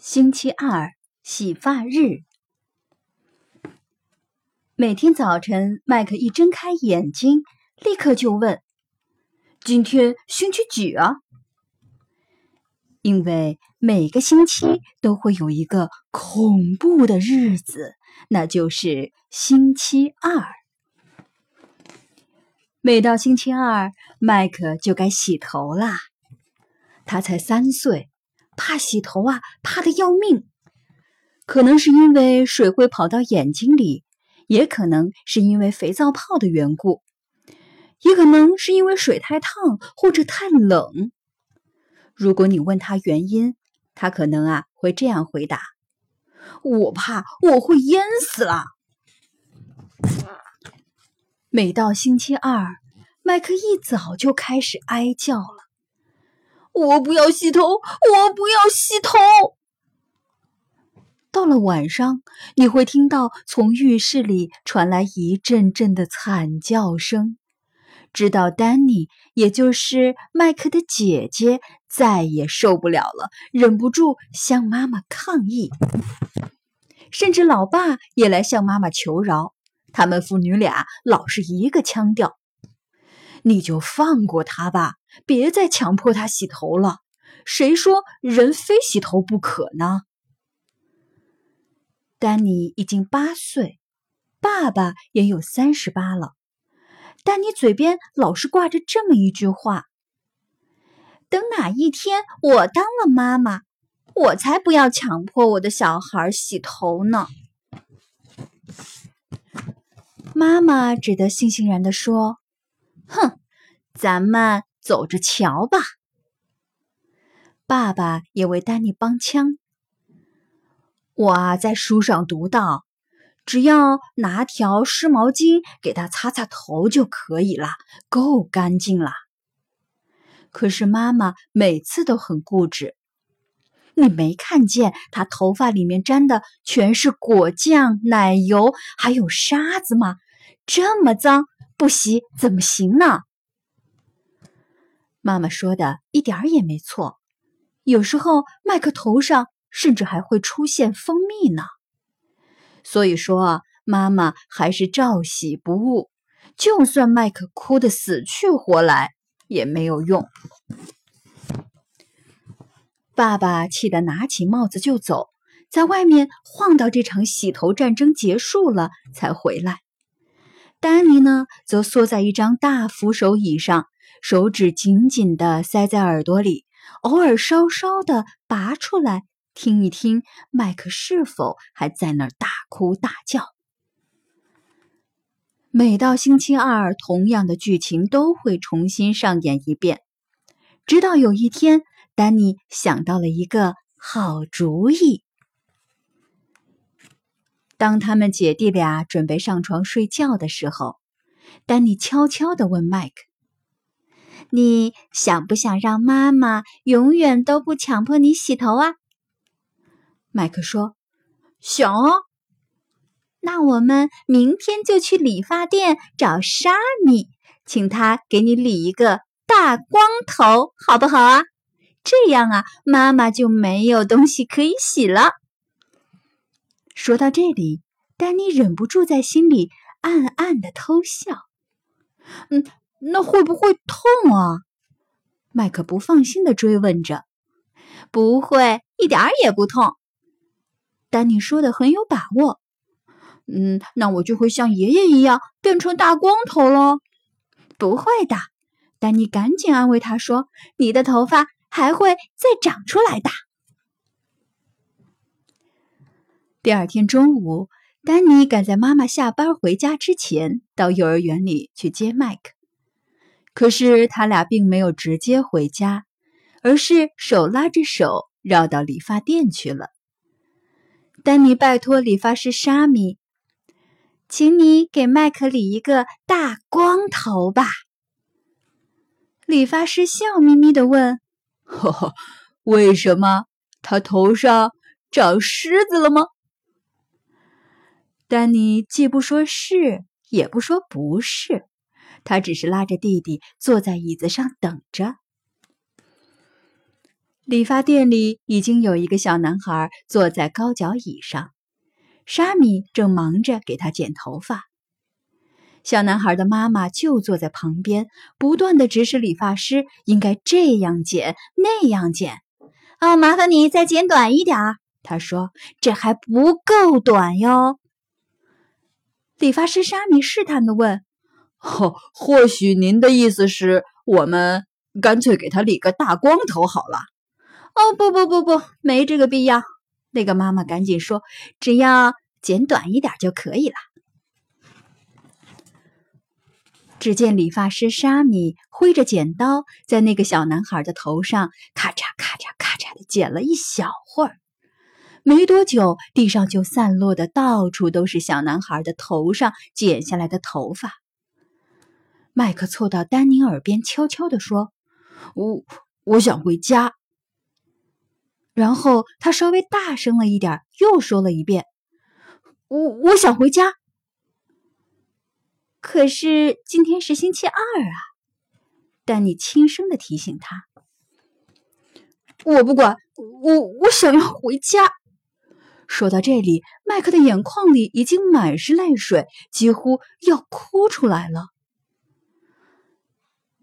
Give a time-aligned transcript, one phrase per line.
[0.00, 2.22] 星期二，洗发日。
[4.74, 7.42] 每天早晨，麦克一睁开眼睛，
[7.82, 8.60] 立刻就问
[9.64, 11.16] ：“今天星期几啊？”
[13.02, 17.94] 因为每个星期都会有一个恐怖的日子，
[18.28, 20.44] 那就是星期二。
[22.80, 25.96] 每到星期二，麦克就该洗头啦。
[27.04, 28.08] 他才三岁。
[28.56, 30.48] 怕洗头啊，怕的要命。
[31.44, 34.02] 可能是因为水会跑到眼睛里，
[34.48, 37.02] 也可能是因为肥皂泡的缘故，
[38.00, 41.12] 也可能是因为水太烫或者太冷。
[42.14, 43.54] 如果你问他原因，
[43.94, 45.60] 他可能啊会这样回答
[46.64, 48.64] ：“我怕我会淹死了。”
[51.48, 52.76] 每到星期二，
[53.22, 55.55] 麦克一早就开始哀叫了。
[56.76, 59.18] 我不要洗头，我不要洗头。
[61.32, 62.22] 到了晚上，
[62.54, 67.38] 你会听到从浴室里传来一阵阵的惨叫声，
[68.12, 75.70] 直到丹尼，也就是麦克的姐姐，再也受不了了，忍不住向妈妈抗议。
[77.10, 79.54] 甚至老爸也来向妈妈求饶，
[79.92, 82.36] 他们父女俩老是一个腔调。
[83.42, 84.94] 你就放过他吧，
[85.24, 86.98] 别再强迫他洗头了。
[87.44, 90.02] 谁说人非洗头不可呢？
[92.18, 93.78] 丹尼已经八岁，
[94.40, 96.32] 爸爸也有三十八了。
[97.22, 99.84] 丹尼嘴边老是挂着这么一句话
[101.28, 103.60] ：“等哪一天我当了妈妈，
[104.14, 107.28] 我才不要强迫我的小孩洗头呢。”
[110.34, 112.38] 妈妈只得悻悻然地说。
[113.08, 113.38] 哼，
[113.94, 115.78] 咱们走着瞧吧。
[117.66, 119.58] 爸爸也为丹尼帮腔。
[121.14, 122.84] 我啊在书上读到，
[123.44, 127.70] 只要拿条湿毛巾给他擦擦头就可以了，
[128.08, 129.10] 够干净了。
[130.52, 132.94] 可是妈妈每次都很固执。
[133.94, 140.14] 你没看见他头发里面沾的全是果酱、奶油，还有沙子吗？
[140.64, 141.46] 这么脏！
[141.76, 143.22] 不洗怎么行呢？
[145.26, 147.18] 妈妈说的一点儿也没错。
[147.82, 151.64] 有时候麦克头上甚至还会出现蜂蜜呢。
[152.84, 156.10] 所以说啊，妈妈还是照洗不误。
[156.56, 159.14] 就算麦克哭得死去活来，
[159.48, 160.28] 也没有用。
[163.16, 165.30] 爸爸气得拿起帽子就走，
[165.68, 169.80] 在外面晃到这场洗头战争结束了才回来。
[170.78, 173.86] 丹尼呢，则缩在一张大扶手椅上，
[174.28, 176.64] 手指紧紧地塞在耳朵里，
[177.02, 179.22] 偶尔稍稍地拔出来，
[179.54, 183.44] 听一听麦克是否还在那儿大哭大叫。
[185.70, 190.00] 每到星期二，同样的剧情都会重新上演一遍，
[190.86, 191.82] 直到有一天，
[192.16, 195.22] 丹尼想到了一个好主意。
[197.76, 200.96] 当他们姐弟俩准备上床睡觉的时候，
[201.64, 203.14] 丹尼悄悄地问麦克
[204.50, 208.94] ：“你想不想让妈妈永远都不强迫你洗头啊？”
[210.32, 210.94] 麦克说
[211.60, 212.12] ：“想啊。”
[213.40, 216.74] 那我们明天就去理发店找沙
[217.04, 217.28] 米，
[217.64, 221.42] 请他给你理一个大光头，好不好啊？
[222.02, 225.30] 这样啊，妈妈就没有东西可以洗了。
[226.94, 227.82] 说到这里，
[228.16, 229.70] 丹尼忍不住在心里
[230.00, 231.42] 暗暗的偷笑。
[232.50, 232.64] 嗯，
[232.98, 234.60] 那会不会痛啊？
[235.52, 237.24] 麦克不放心的追问着。
[238.10, 239.96] 不会，一点儿也不痛。
[241.10, 242.60] 丹尼说的很有把握。
[243.46, 246.98] 嗯，那我就会像爷爷一样变成大光头喽。
[247.78, 248.36] 不会的，
[248.98, 253.30] 丹尼赶紧安慰他说：“你的头发还会再长出来的。”
[256.60, 257.68] 第二天中午，
[258.02, 262.55] 丹尼赶在妈妈下班回家之前到幼儿园里去接麦克。
[263.56, 266.04] 可是他俩并没有直接回家，
[266.60, 269.86] 而是手拉着手绕到理发店去了。
[271.24, 273.16] 丹尼拜托理发师沙米
[274.28, 277.66] ：“请你给麦克理一个大光头吧。”
[279.46, 281.18] 理发师笑眯眯的问
[281.64, 282.12] ：“呵呵，
[282.62, 283.46] 为什么？
[283.80, 284.72] 他头上
[285.10, 286.26] 长虱子了吗？”
[288.28, 291.64] 丹尼既不说是，也不说不是，
[292.26, 295.14] 他只是拉着弟弟坐在椅子上等着。
[297.46, 301.52] 理发店里已经有一个小男孩坐在高脚椅上，
[302.26, 304.64] 沙米正忙着给他剪头发。
[305.84, 312.38] 小男孩的妈妈就坐在旁边，不断的指使理发师应该这样剪那样剪。
[313.00, 314.56] 哦，麻烦你再剪短一点。
[315.04, 315.50] 他说
[315.80, 317.78] ：“这还不够短哟。”
[319.38, 321.04] 理发师沙米试探的问
[321.66, 324.64] ：“哦，或许您的意思是我们
[325.02, 327.00] 干脆给他理个大光头好了
[327.74, 329.62] ？”“哦，不不不不，没这个必要。”
[330.12, 331.22] 那个妈妈赶紧说
[331.60, 333.74] ：“只要剪短一点就可以了。”
[336.98, 344.38] 只见理发师沙米挥着剪刀，在那个小男孩的头上咔嚓咔嚓咔嚓的剪了一小会儿，
[345.22, 350.92] 没多久，地上就散落的到处都是小男孩的头上剪下来的头发。
[352.38, 354.70] 麦克凑到丹尼耳边悄悄地说
[355.34, 355.64] ：“我
[356.04, 356.92] 我想回家。”
[358.52, 361.64] 然后他稍微大声了一点，又说了一遍
[362.68, 363.72] ：“我我想回家。”
[365.80, 367.96] 可是今天是星期二啊！
[369.06, 370.66] 丹尼轻声的提醒他
[372.44, 374.92] ：“我不管，我我想要回家。”
[375.88, 381.46] 说到这里，麦克的眼眶里已经满是泪水，几乎要哭出来了。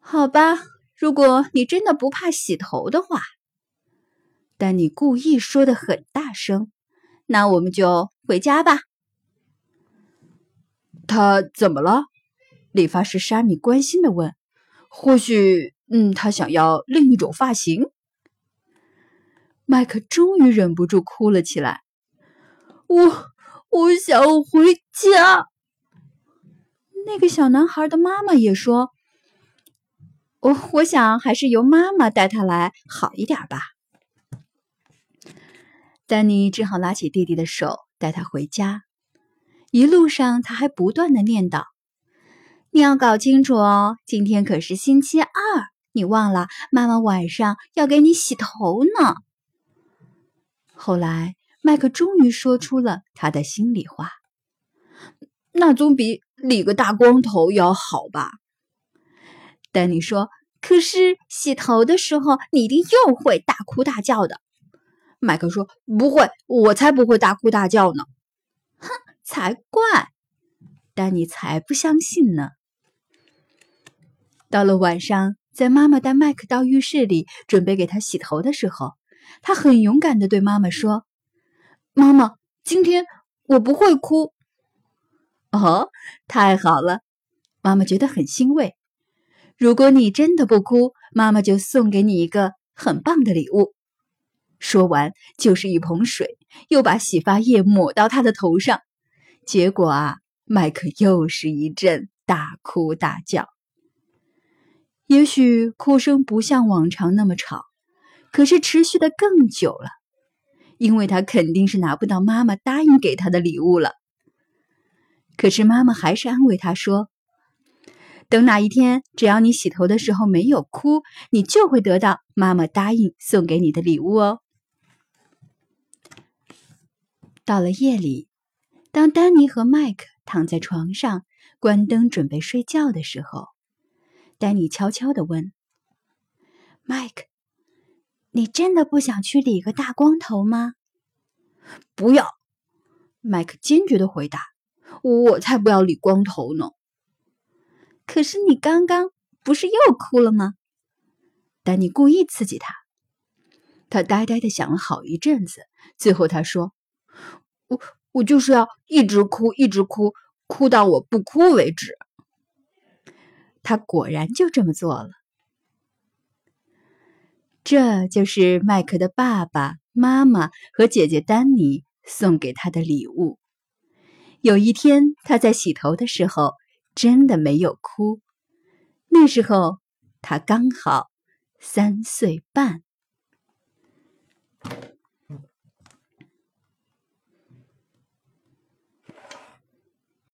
[0.05, 0.57] 好吧，
[0.95, 3.21] 如果你真的不怕洗头的话，
[4.57, 6.69] 但你故意说的很大声，
[7.25, 8.81] 那我们就回家吧。
[11.07, 12.03] 他怎么了？
[12.71, 14.35] 理发师沙米关心的问
[14.89, 17.87] ：“或许，嗯，他想要另一种发型。”
[19.65, 21.81] 麦克终于忍不住哭了起来
[22.87, 23.25] ：“我，
[23.69, 25.47] 我想回家。”
[27.07, 28.91] 那个小男孩的妈妈也说
[30.43, 33.61] ：“我，我想还是由妈妈带他来好一点吧。”
[36.05, 38.81] 丹尼只好拉起弟弟的手，带他回家。
[39.71, 41.63] 一路上，他还不断的念叨。
[42.71, 45.29] 你要搞清楚哦，今天可是星期二，
[45.93, 49.15] 你忘了妈妈晚上要给你洗头呢。
[50.73, 54.09] 后来，麦克终于说出了他的心里话
[55.53, 58.29] ：“那总比理个大光头要好吧？”
[59.73, 60.29] 丹尼说
[60.61, 64.39] ：“可是洗头的时候，你一定又会大哭大叫的。”
[65.19, 65.67] 麦克说
[65.97, 68.05] ：“不会，我才不会大哭大叫呢。”
[68.77, 68.87] 哼，
[69.23, 69.81] 才怪！
[70.93, 72.49] 丹尼才不相信呢。
[74.49, 78.93] 到了晚上，在妈妈带麦克到浴室里准备给他洗头的时候，
[79.41, 81.05] 他很勇敢的对妈妈说
[81.93, 83.05] ：“妈妈，今天
[83.47, 84.33] 我不会哭。”
[85.51, 85.89] 哦，
[86.27, 86.99] 太好了！
[87.63, 88.75] 妈妈觉得很欣慰。
[89.57, 93.73] 如果你真的不哭，妈妈就送给你一个很棒的礼物。
[94.59, 96.37] 说完，就是一盆水，
[96.69, 98.79] 又把洗发液抹到他的头上。
[99.45, 103.47] 结果啊，麦克又是一阵大哭大叫。
[105.05, 107.65] 也许哭声不像往常那么吵，
[108.31, 109.89] 可是持续的更久了，
[110.77, 113.91] 因为他肯定是拿不到妈妈答应给他的礼物了。
[115.35, 117.09] 可是妈妈还是安慰他说
[118.33, 124.41] ：“等哪一天，只要你洗头的时候没有哭，你就会得到妈妈答应送给你的礼物哦。”
[127.45, 128.27] 到了夜里，
[128.91, 131.23] 当丹尼和麦克躺在床上
[131.59, 133.49] 关灯准备睡觉的时候。
[134.39, 135.53] 丹尼悄悄地问
[136.81, 137.25] ：“麦克，
[138.31, 140.73] 你真的不想去理个大光头吗
[141.93, 142.25] ？”“不要！”
[143.21, 144.39] 麦克坚决的回答
[145.03, 146.71] ，“我才不要理光头呢。
[148.05, 149.11] ”“可是你刚刚
[149.43, 150.53] 不是又哭了吗？”
[151.63, 152.73] 丹尼故意刺激他。
[153.89, 155.61] 他呆呆的想了好一阵子，
[155.97, 156.73] 最后他说
[157.67, 157.79] ：“我
[158.11, 160.13] 我就是要一直哭，一直哭，
[160.47, 161.95] 哭到我不哭为止。”
[163.61, 165.09] 他果然就这么做了。
[167.63, 173.37] 这就是麦克的爸爸妈妈和姐姐丹尼送给他的礼物。
[174.41, 176.55] 有一天，他在洗头的时候
[176.95, 178.21] 真的没有哭。
[179.09, 179.79] 那时候
[180.21, 181.11] 他刚好
[181.59, 182.83] 三岁半。